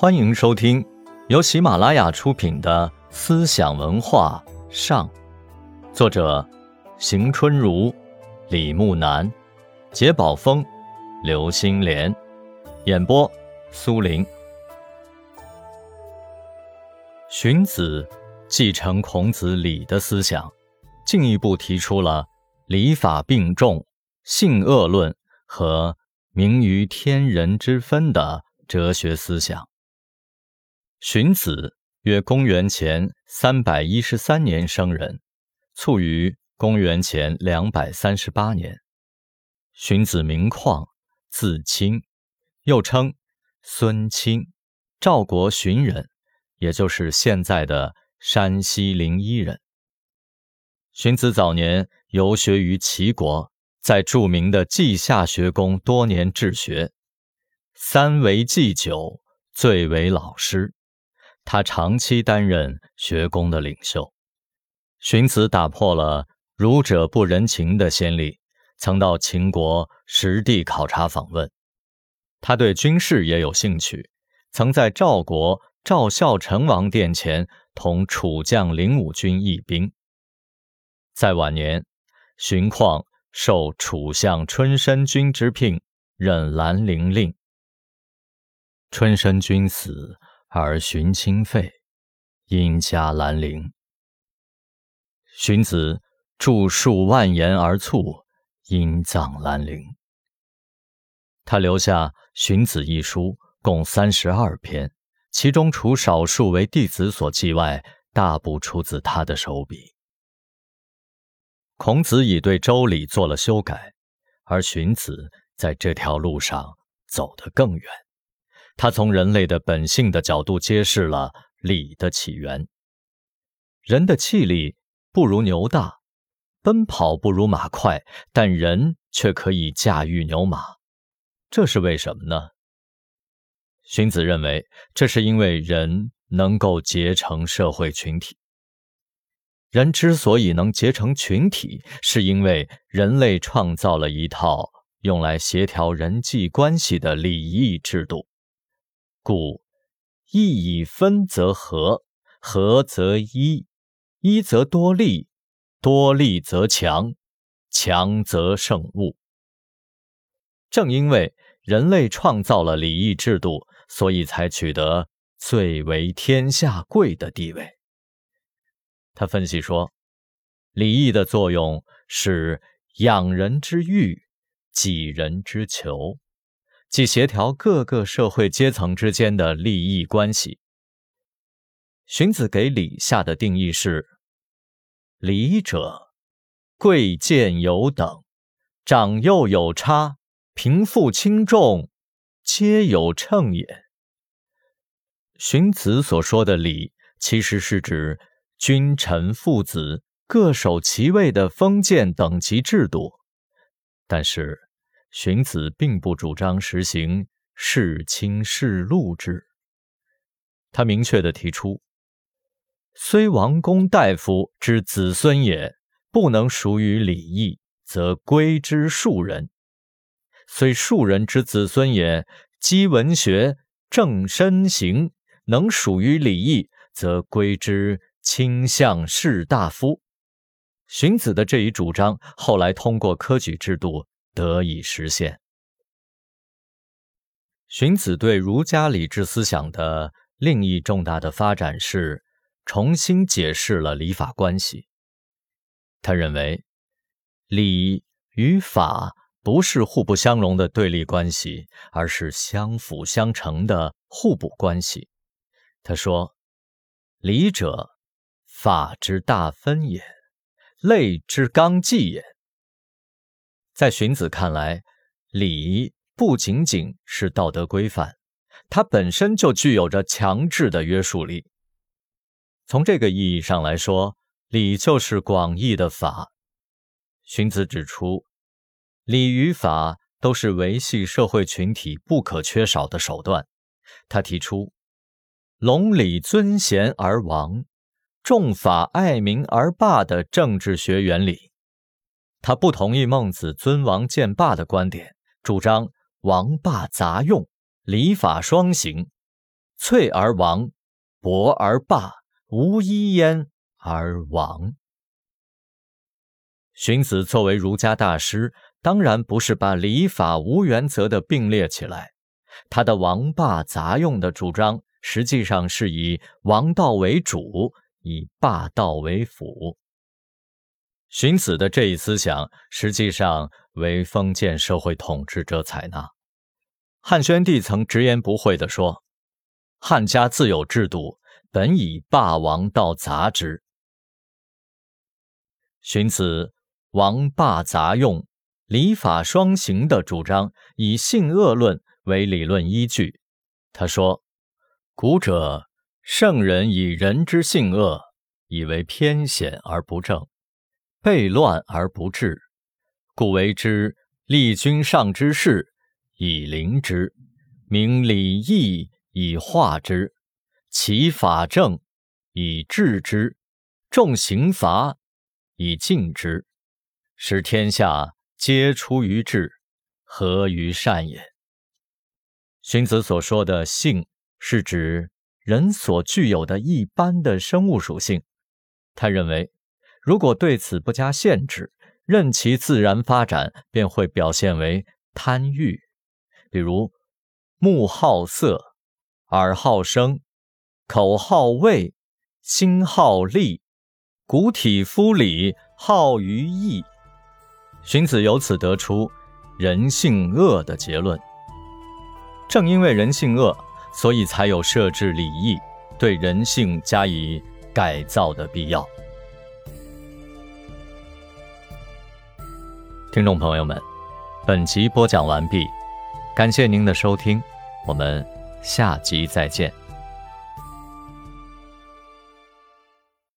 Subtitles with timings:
[0.00, 0.82] 欢迎收听
[1.28, 5.06] 由喜马拉雅出品的《思想文化上》，
[5.92, 6.48] 作者
[6.96, 7.94] 邢春如、
[8.48, 9.30] 李木南、
[9.92, 10.64] 杰宝峰、
[11.22, 12.16] 刘星莲，
[12.86, 13.30] 演播
[13.70, 14.24] 苏林。
[17.28, 18.08] 荀子
[18.48, 20.50] 继承孔子礼的思想，
[21.04, 22.24] 进一步提出了
[22.64, 23.84] 礼法并重、
[24.24, 25.14] 性恶论
[25.44, 25.94] 和
[26.32, 29.68] 明于天人之分的哲学思想。
[31.00, 35.22] 荀子约公元前三百一十三年生人，
[35.72, 38.80] 卒于公元前两百三十八年。
[39.72, 40.88] 荀子名旷，
[41.30, 42.02] 字卿，
[42.64, 43.14] 又称
[43.62, 44.52] 孙卿，
[45.00, 46.10] 赵国荀人，
[46.58, 49.58] 也就是现在的山西临沂人。
[50.92, 56.92] 荀子早年游学于齐国，在著名的稷下学宫多年治学，
[57.74, 59.22] 三为祭酒，
[59.54, 60.74] 最为老师。
[61.52, 64.12] 他长期担任学宫的领袖。
[65.00, 68.38] 荀子打破了儒者不人情的先例，
[68.76, 71.50] 曾到秦国实地考察访问。
[72.40, 74.10] 他对军事也有兴趣，
[74.52, 79.90] 曾在赵国赵孝成王殿前同楚将领五军议兵。
[81.14, 81.84] 在晚年，
[82.36, 85.80] 荀况受楚相春申君之聘，
[86.16, 87.34] 任兰陵令。
[88.92, 90.16] 春申君死。
[90.52, 91.72] 而荀卿废，
[92.46, 93.72] 因加兰陵。
[95.36, 96.02] 荀子
[96.38, 98.24] 著数万言而卒，
[98.66, 99.94] 因葬兰陵。
[101.44, 104.92] 他留下《荀子》一书，共三十二篇，
[105.30, 109.94] 其中除少数为弟子所记外，大部出自他的手笔。
[111.76, 113.94] 孔子已对《周礼》做了修改，
[114.42, 116.76] 而荀子在这条路上
[117.06, 117.88] 走得更远。
[118.82, 122.66] 他从人类的本性的角度揭示了礼的起源。
[123.82, 124.74] 人的气力
[125.12, 125.98] 不如牛大，
[126.62, 128.02] 奔跑不如马快，
[128.32, 130.62] 但人却可以驾驭牛马，
[131.50, 132.48] 这是为什么呢？
[133.82, 138.38] 荀子认为，这是因为人能够结成社会群体。
[139.70, 144.70] 人之所以能结成群体，是因为人类创造了一套
[145.02, 148.26] 用来协调人际关系的礼义制度。
[149.22, 149.62] 故
[150.30, 152.04] 义以分则合，
[152.40, 153.66] 合则一，
[154.20, 155.28] 一则多利，
[155.80, 157.14] 多利则强，
[157.70, 159.16] 强则胜物。
[160.70, 167.78] 正因为人类创造了礼义制度，所以才取得最为天下贵的地位。
[169.14, 169.90] 他分析说，
[170.72, 172.62] 礼义的作用是
[172.98, 174.22] 养人之欲，
[174.72, 176.18] 济人之求。
[176.90, 180.58] 即协调各个社会阶层之间的利益关系。
[182.04, 184.08] 荀子给礼下的定义是：
[185.18, 186.08] 礼者，
[186.76, 188.24] 贵贱有等，
[188.84, 190.16] 长幼有差，
[190.52, 191.88] 贫富轻重，
[192.42, 193.84] 皆有称也。
[195.36, 198.18] 荀子所说的礼，其实是指
[198.58, 203.12] 君臣父子各守其位的封建等级制度，
[204.08, 204.69] 但是。
[205.10, 209.48] 荀子并不主张实行世卿世禄制，
[210.70, 211.82] 他明确的提出：
[212.94, 215.74] 虽王公大夫之子孙也，
[216.12, 219.48] 不能属于礼义，则归之庶人；
[220.46, 222.26] 虽庶人之子孙也，
[222.60, 223.56] 积文学、
[223.90, 225.10] 正身行，
[225.46, 230.00] 能属于礼义，则归之卿相士大夫。
[230.86, 234.06] 荀子的这一主张，后来通过科举制度。
[234.40, 235.38] 得以实现。
[237.68, 242.24] 荀子对儒家礼制思想的另一重大的发展是
[242.64, 244.86] 重新解释了礼法关系。
[246.00, 246.64] 他认为，
[247.48, 255.10] 礼与法不是互不相容的对立关系，而是相辅相成的互补关系。
[255.82, 256.34] 他说
[257.20, 257.90] ：“礼者，
[258.46, 260.02] 法之大分也，
[260.80, 262.24] 类之纲纪也。”
[263.80, 264.82] 在荀子看来，
[265.30, 268.16] 礼不仅仅是道德规范，
[268.68, 271.46] 它本身就具有着强制的约束力。
[272.66, 274.18] 从这个意义上来说，
[274.48, 276.30] 礼就是广义的法。
[277.22, 278.26] 荀子指出，
[279.04, 283.46] 礼与法都是维系社会群体不可缺少的手段。
[284.10, 284.74] 他提出
[285.56, 287.64] “隆礼尊贤而王，
[288.22, 291.49] 重法爱民而霸”的政治学原理。
[292.42, 295.88] 他不同意孟子尊王见霸的观点，主张
[296.20, 297.46] 王霸杂用，
[297.82, 299.08] 礼法双行。
[299.76, 300.70] 脆而王，
[301.20, 302.12] 薄而霸，
[302.48, 303.46] 无一焉
[303.78, 304.74] 而亡。
[306.74, 312.10] 荀子作为儒家大师，当然不是把礼法无原则的并列起来。
[312.68, 319.76] 他的王霸杂用的主张，实际上是以王道为主，以霸道为辅。
[321.10, 326.08] 荀子的这一思想，实际上为封建社会统治者采纳。
[327.00, 329.04] 汉宣帝曾直言不讳地说
[329.78, 331.18] ：“汉家自有制度，
[331.50, 333.62] 本以霸王道杂之。”
[335.82, 336.54] 荀子。
[336.92, 338.26] 王霸杂用、
[338.66, 343.20] 礼法双行的主张，以性恶论为理论依据。
[343.72, 344.24] 他说
[344.96, 345.68] ：“古者
[346.02, 348.00] 圣人以人之性恶，
[348.48, 350.26] 以为偏显而不正，
[351.02, 352.40] 悖乱而不治，
[353.14, 355.72] 故为之立君上之事，
[356.16, 357.14] 以临之；
[357.68, 360.12] 明礼义以化之，
[360.68, 361.80] 齐法正
[362.32, 363.36] 以治之，
[363.90, 364.98] 重刑罚
[365.56, 366.44] 以禁之。”
[367.16, 369.52] 使天下皆出于治，
[370.04, 371.20] 合于善也。
[372.62, 374.06] 荀子所说的性，
[374.38, 375.10] 是指
[375.40, 378.22] 人所具有的一般的生物属性。
[378.94, 379.50] 他认为，
[380.00, 381.72] 如果对此不加限制，
[382.04, 385.78] 任其自然发展，便会表现为贪欲。
[386.50, 386.90] 比如，
[387.58, 388.74] 目好色，
[389.28, 390.20] 耳好声，
[390.86, 391.94] 口好味，
[392.42, 393.60] 心好利，
[394.26, 396.82] 骨体肤里好于义。
[397.82, 399.10] 荀子由此得出
[399.58, 401.18] 人性恶的结论。
[402.48, 403.56] 正因为人性恶，
[403.92, 405.56] 所以才有设置礼义，
[405.98, 407.40] 对人性加以
[407.72, 408.84] 改造的必要。
[413.12, 413.76] 听众朋友们，
[414.46, 415.66] 本集播讲完毕，
[416.32, 417.42] 感谢您的收听，
[417.84, 418.24] 我们
[418.62, 419.79] 下集再见。